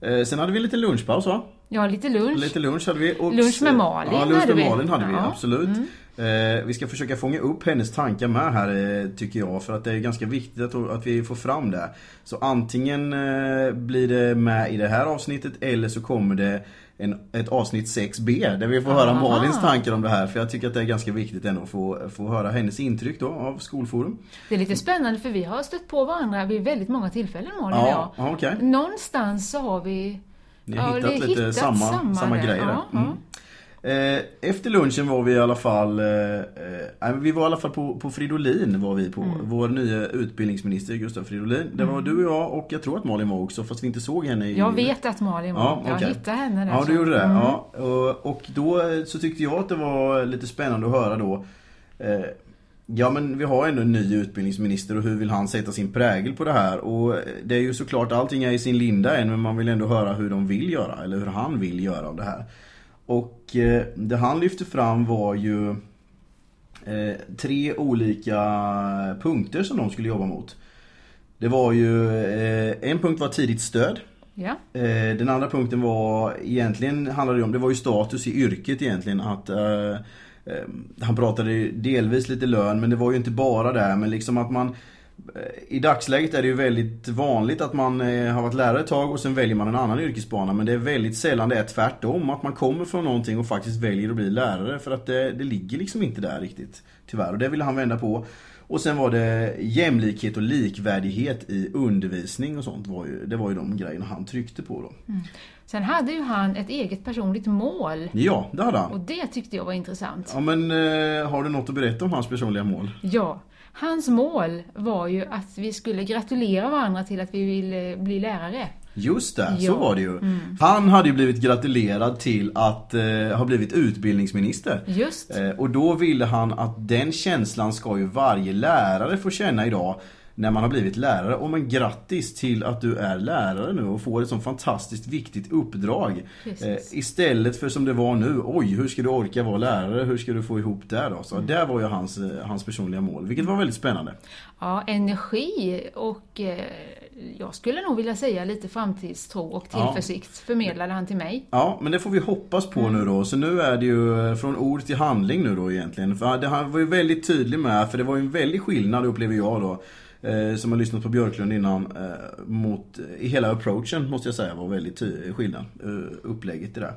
det. 0.00 0.18
Eh, 0.18 0.24
sen 0.24 0.38
hade 0.38 0.52
vi 0.52 0.60
lite 0.60 0.76
lunchpaus 0.76 1.26
va? 1.26 1.42
Ja, 1.68 1.86
lite 1.86 2.08
lunch. 2.08 2.38
Lite 2.38 2.58
lunch 2.58 2.86
hade 2.86 2.98
vi. 2.98 3.16
Och 3.18 3.34
lunch 3.34 3.62
med 3.62 3.74
Malin 3.74 4.12
Ja, 4.12 4.24
lunch 4.24 4.48
med 4.48 4.70
Malin 4.70 4.88
hade 4.88 5.06
vi, 5.06 5.12
ja. 5.12 5.26
absolut. 5.26 5.68
Mm. 6.16 6.66
vi 6.66 6.74
ska 6.74 6.86
försöka 6.86 7.16
fånga 7.16 7.38
upp 7.38 7.66
hennes 7.66 7.92
tankar 7.92 8.28
med 8.28 8.52
här 8.52 9.10
tycker 9.16 9.38
jag. 9.38 9.62
För 9.62 9.72
att 9.72 9.84
det 9.84 9.92
är 9.92 9.98
ganska 9.98 10.26
viktigt 10.26 10.74
att 10.74 11.06
vi 11.06 11.22
får 11.22 11.34
fram 11.34 11.70
det. 11.70 11.90
Så 12.24 12.36
antingen 12.36 13.10
blir 13.86 14.08
det 14.08 14.34
med 14.34 14.72
i 14.74 14.76
det 14.76 14.88
här 14.88 15.06
avsnittet 15.06 15.52
eller 15.60 15.88
så 15.88 16.00
kommer 16.00 16.34
det 16.34 16.60
en, 16.98 17.20
ett 17.32 17.48
avsnitt 17.48 17.86
6B 17.86 18.58
där 18.58 18.66
vi 18.66 18.80
får 18.80 18.90
höra 18.90 19.10
Aha. 19.10 19.28
Malins 19.28 19.60
tankar 19.60 19.92
om 19.92 20.02
det 20.02 20.08
här. 20.08 20.26
För 20.26 20.40
jag 20.40 20.50
tycker 20.50 20.66
att 20.66 20.74
det 20.74 20.80
är 20.80 20.84
ganska 20.84 21.12
viktigt 21.12 21.44
ändå 21.44 21.62
att 21.62 21.68
få, 21.68 22.08
få 22.10 22.28
höra 22.28 22.50
hennes 22.50 22.80
intryck 22.80 23.20
då 23.20 23.28
av 23.28 23.58
Skolforum. 23.58 24.18
Det 24.48 24.54
är 24.54 24.58
lite 24.58 24.76
spännande 24.76 25.20
för 25.20 25.30
vi 25.30 25.44
har 25.44 25.62
stött 25.62 25.88
på 25.88 26.04
varandra 26.04 26.44
vid 26.44 26.64
väldigt 26.64 26.88
många 26.88 27.10
tillfällen 27.10 27.50
Malin 27.60 27.78
ja, 27.78 28.12
och 28.16 28.24
jag. 28.24 28.32
Okay. 28.32 28.54
Någonstans 28.60 29.50
så 29.50 29.58
har 29.58 29.80
vi 29.80 30.20
Ni 30.64 30.76
har 30.76 30.96
hittat 30.96 31.14
lite 31.14 31.26
hittat 31.26 31.54
samma, 31.54 31.78
samma, 31.78 32.14
samma 32.14 32.36
grejer. 32.36 32.82
Ja, 32.92 32.98
mm. 32.98 33.12
Eh, 33.82 34.20
efter 34.40 34.70
lunchen 34.70 35.08
var 35.08 35.22
vi 35.22 35.32
i 35.32 35.38
alla 35.38 35.54
fall 35.56 35.98
eh, 35.98 36.06
eh, 37.00 37.14
Vi 37.14 37.32
var 37.32 37.42
i 37.42 37.46
alla 37.46 37.56
fall 37.56 37.70
på, 37.70 37.94
på 37.94 38.10
Fridolin 38.10 38.80
var 38.80 38.94
vi 38.94 39.10
på 39.10 39.22
mm. 39.22 39.36
Vår 39.42 39.68
nya 39.68 40.06
utbildningsminister 40.06 40.94
Gustav 40.94 41.24
Fridolin 41.24 41.70
Det 41.72 41.84
var 41.84 41.92
mm. 41.92 42.04
du 42.04 42.26
och 42.26 42.32
jag 42.32 42.52
och 42.52 42.66
jag 42.70 42.82
tror 42.82 42.98
att 42.98 43.04
Malin 43.04 43.28
var 43.28 43.38
också 43.38 43.64
Fast 43.64 43.82
vi 43.82 43.86
inte 43.86 44.00
såg 44.00 44.26
henne 44.26 44.46
i... 44.46 44.58
Jag 44.58 44.72
vet 44.72 45.06
att 45.06 45.20
Malin 45.20 45.54
var 45.54 45.62
ja, 45.62 45.80
okay. 45.80 45.92
Jag 46.00 46.08
hittade 46.08 46.36
henne 46.36 46.64
där 46.64 46.72
Ja 46.72 46.84
du 46.86 46.94
gjorde 46.94 47.10
det 47.10 47.22
mm. 47.22 47.36
ja, 47.36 47.70
och, 48.22 48.42
då 48.54 48.82
så 49.06 49.18
tyckte 49.18 49.42
jag 49.42 49.52
att 49.52 49.68
det 49.68 49.76
var 49.76 50.26
lite 50.26 50.46
spännande 50.46 50.86
att 50.86 50.92
höra 50.92 51.16
då 51.16 51.44
Ja 52.86 53.10
men 53.10 53.38
vi 53.38 53.44
har 53.44 53.68
ändå 53.68 53.82
en 53.82 53.92
ny 53.92 54.16
utbildningsminister 54.16 54.96
och 54.96 55.02
hur 55.02 55.16
vill 55.16 55.30
han 55.30 55.48
sätta 55.48 55.72
sin 55.72 55.92
prägel 55.92 56.32
på 56.32 56.44
det 56.44 56.52
här? 56.52 56.78
Och 56.78 57.16
det 57.44 57.54
är 57.54 57.60
ju 57.60 57.74
såklart 57.74 58.12
allting 58.12 58.44
är 58.44 58.50
i 58.50 58.58
sin 58.58 58.78
linda 58.78 59.16
än 59.16 59.30
men 59.30 59.40
man 59.40 59.56
vill 59.56 59.68
ändå 59.68 59.86
höra 59.86 60.12
hur 60.12 60.30
de 60.30 60.46
vill 60.46 60.72
göra 60.72 61.04
eller 61.04 61.16
hur 61.16 61.26
han 61.26 61.60
vill 61.60 61.84
göra 61.84 62.08
av 62.08 62.16
det 62.16 62.24
här. 62.24 62.44
Och 63.08 63.56
eh, 63.56 63.86
det 63.96 64.16
han 64.16 64.40
lyfte 64.40 64.64
fram 64.64 65.04
var 65.04 65.34
ju 65.34 65.70
eh, 66.84 67.16
tre 67.36 67.74
olika 67.74 68.40
punkter 69.22 69.62
som 69.62 69.76
de 69.76 69.90
skulle 69.90 70.08
jobba 70.08 70.26
mot. 70.26 70.56
Det 71.38 71.48
var 71.48 71.72
ju, 71.72 72.08
eh, 72.24 72.90
en 72.90 72.98
punkt 72.98 73.20
var 73.20 73.28
tidigt 73.28 73.60
stöd. 73.60 74.00
Ja. 74.34 74.56
Den 75.18 75.28
andra 75.28 75.50
punkten 75.50 75.80
var 75.80 76.36
egentligen 76.42 77.06
handlade 77.06 77.38
det 77.38 77.44
om, 77.44 77.52
det 77.52 77.58
var 77.58 77.70
ju 77.70 77.76
status 77.76 78.26
i 78.26 78.42
yrket 78.42 78.82
egentligen 78.82 79.20
att 79.20 79.50
han 81.00 81.16
pratade 81.16 81.68
delvis 81.68 82.28
lite 82.28 82.46
lön 82.46 82.80
men 82.80 82.90
det 82.90 82.96
var 82.96 83.10
ju 83.10 83.16
inte 83.16 83.30
bara 83.30 83.72
det 83.72 83.96
men 83.96 84.10
liksom 84.10 84.38
att 84.38 84.50
man 84.50 84.76
i 85.68 85.78
dagsläget 85.78 86.34
är 86.34 86.42
det 86.42 86.48
ju 86.48 86.54
väldigt 86.54 87.08
vanligt 87.08 87.60
att 87.60 87.72
man 87.72 88.00
eh, 88.00 88.32
har 88.32 88.42
varit 88.42 88.54
lärare 88.54 88.80
ett 88.80 88.86
tag 88.86 89.10
och 89.10 89.20
sen 89.20 89.34
väljer 89.34 89.54
man 89.54 89.68
en 89.68 89.76
annan 89.76 90.00
yrkesbana. 90.00 90.52
Men 90.52 90.66
det 90.66 90.72
är 90.72 90.76
väldigt 90.76 91.16
sällan 91.16 91.48
det 91.48 91.58
är 91.58 91.64
tvärtom. 91.64 92.30
Att 92.30 92.42
man 92.42 92.52
kommer 92.52 92.84
från 92.84 93.04
någonting 93.04 93.38
och 93.38 93.46
faktiskt 93.46 93.82
väljer 93.82 94.10
att 94.10 94.16
bli 94.16 94.30
lärare. 94.30 94.78
För 94.78 94.90
att 94.90 95.06
det, 95.06 95.32
det 95.32 95.44
ligger 95.44 95.78
liksom 95.78 96.02
inte 96.02 96.20
där 96.20 96.40
riktigt. 96.40 96.82
Tyvärr. 97.06 97.32
Och 97.32 97.38
det 97.38 97.48
ville 97.48 97.64
han 97.64 97.76
vända 97.76 97.98
på. 97.98 98.24
Och 98.68 98.80
sen 98.80 98.96
var 98.96 99.10
det 99.10 99.56
jämlikhet 99.60 100.36
och 100.36 100.42
likvärdighet 100.42 101.50
i 101.50 101.70
undervisning 101.74 102.58
och 102.58 102.64
sånt. 102.64 102.86
Var 102.86 103.06
ju, 103.06 103.26
det 103.26 103.36
var 103.36 103.48
ju 103.48 103.56
de 103.56 103.76
grejerna 103.76 104.06
han 104.06 104.24
tryckte 104.24 104.62
på 104.62 104.82
då. 104.82 105.12
Mm. 105.12 105.20
Sen 105.66 105.82
hade 105.82 106.12
ju 106.12 106.22
han 106.22 106.56
ett 106.56 106.68
eget 106.68 107.04
personligt 107.04 107.46
mål. 107.46 108.08
Ja, 108.12 108.50
det 108.52 108.62
hade 108.62 108.78
han. 108.78 108.92
Och 108.92 109.00
det 109.00 109.26
tyckte 109.26 109.56
jag 109.56 109.64
var 109.64 109.72
intressant. 109.72 110.30
Ja, 110.34 110.40
men 110.40 110.70
eh, 110.70 111.30
har 111.30 111.42
du 111.42 111.48
något 111.48 111.68
att 111.68 111.74
berätta 111.74 112.04
om 112.04 112.12
hans 112.12 112.26
personliga 112.26 112.64
mål? 112.64 112.90
Ja. 113.02 113.40
Hans 113.80 114.08
mål 114.08 114.62
var 114.74 115.06
ju 115.06 115.24
att 115.26 115.58
vi 115.58 115.72
skulle 115.72 116.04
gratulera 116.04 116.70
varandra 116.70 117.04
till 117.04 117.20
att 117.20 117.34
vi 117.34 117.44
ville 117.44 117.96
bli 117.96 118.20
lärare. 118.20 118.68
Just 118.94 119.36
det, 119.36 119.56
ja. 119.58 119.72
så 119.72 119.78
var 119.78 119.94
det 119.94 120.00
ju. 120.00 120.18
Mm. 120.18 120.40
Han 120.60 120.88
hade 120.88 121.08
ju 121.08 121.14
blivit 121.14 121.40
gratulerad 121.40 122.20
till 122.20 122.52
att 122.54 122.94
eh, 122.94 123.02
ha 123.36 123.44
blivit 123.44 123.72
utbildningsminister. 123.72 124.82
Just. 124.86 125.36
Eh, 125.36 125.50
och 125.50 125.70
då 125.70 125.94
ville 125.94 126.24
han 126.24 126.52
att 126.52 126.88
den 126.88 127.12
känslan 127.12 127.72
ska 127.72 127.98
ju 127.98 128.06
varje 128.06 128.52
lärare 128.52 129.16
få 129.16 129.30
känna 129.30 129.66
idag. 129.66 130.00
När 130.38 130.50
man 130.50 130.62
har 130.62 130.70
blivit 130.70 130.96
lärare. 130.96 131.34
Och 131.34 131.50
men 131.50 131.68
grattis 131.68 132.34
till 132.34 132.64
att 132.64 132.80
du 132.80 132.96
är 132.96 133.18
lärare 133.18 133.72
nu 133.72 133.82
och 133.82 134.00
får 134.00 134.22
ett 134.22 134.28
sånt 134.28 134.44
fantastiskt 134.44 135.06
viktigt 135.06 135.52
uppdrag. 135.52 136.22
Eh, 136.44 136.76
istället 136.92 137.60
för 137.60 137.68
som 137.68 137.84
det 137.84 137.92
var 137.92 138.14
nu, 138.14 138.42
oj 138.44 138.66
hur 138.66 138.88
ska 138.88 139.02
du 139.02 139.08
orka 139.08 139.42
vara 139.42 139.58
lärare, 139.58 140.04
hur 140.04 140.16
ska 140.16 140.32
du 140.32 140.42
få 140.42 140.58
ihop 140.58 140.80
det 140.88 141.08
då? 141.08 141.22
Så 141.22 141.34
mm. 141.34 141.46
det 141.46 141.64
var 141.64 141.80
ju 141.80 141.86
hans, 141.86 142.18
eh, 142.18 142.46
hans 142.46 142.64
personliga 142.64 143.00
mål, 143.00 143.26
vilket 143.26 143.46
var 143.46 143.56
väldigt 143.56 143.76
spännande. 143.76 144.14
Ja, 144.60 144.82
energi 144.86 145.90
och 145.94 146.40
eh, 146.40 146.58
jag 147.38 147.54
skulle 147.54 147.82
nog 147.82 147.96
vilja 147.96 148.16
säga 148.16 148.44
lite 148.44 148.68
framtidstro 148.68 149.42
och 149.42 149.68
tillförsikt 149.68 150.30
ja. 150.32 150.42
förmedlade 150.46 150.92
han 150.92 151.06
till 151.06 151.16
mig. 151.16 151.46
Ja, 151.50 151.78
men 151.82 151.92
det 151.92 151.98
får 151.98 152.10
vi 152.10 152.18
hoppas 152.18 152.66
på 152.66 152.80
mm. 152.80 152.92
nu 152.92 153.04
då. 153.04 153.24
Så 153.24 153.36
nu 153.36 153.60
är 153.60 153.76
det 153.76 153.86
ju 153.86 154.36
från 154.36 154.56
ord 154.56 154.84
till 154.84 154.96
handling 154.96 155.42
nu 155.42 155.56
då 155.56 155.72
egentligen. 155.72 156.16
För 156.16 156.46
han 156.46 156.72
var 156.72 156.78
ju 156.78 156.86
väldigt 156.86 157.26
tydlig 157.26 157.58
med, 157.58 157.90
för 157.90 157.98
det 157.98 158.04
var 158.04 158.16
ju 158.16 158.20
en 158.20 158.30
väldig 158.30 158.62
skillnad 158.62 159.04
upplever 159.06 159.34
jag 159.34 159.60
då 159.60 159.82
eh, 160.22 160.56
som 160.56 160.72
har 160.72 160.78
lyssnat 160.78 161.02
på 161.02 161.08
Björklund 161.08 161.52
innan 161.52 161.96
eh, 161.96 162.44
mot, 162.46 162.98
eh, 162.98 163.24
i 163.24 163.28
hela 163.28 163.50
approachen 163.50 164.10
måste 164.10 164.28
jag 164.28 164.34
säga 164.34 164.54
var 164.54 164.68
väldigt 164.68 165.02
skillnad. 165.36 165.64
Eh, 165.82 166.16
upplägget 166.22 166.76
i 166.76 166.80
det. 166.80 166.94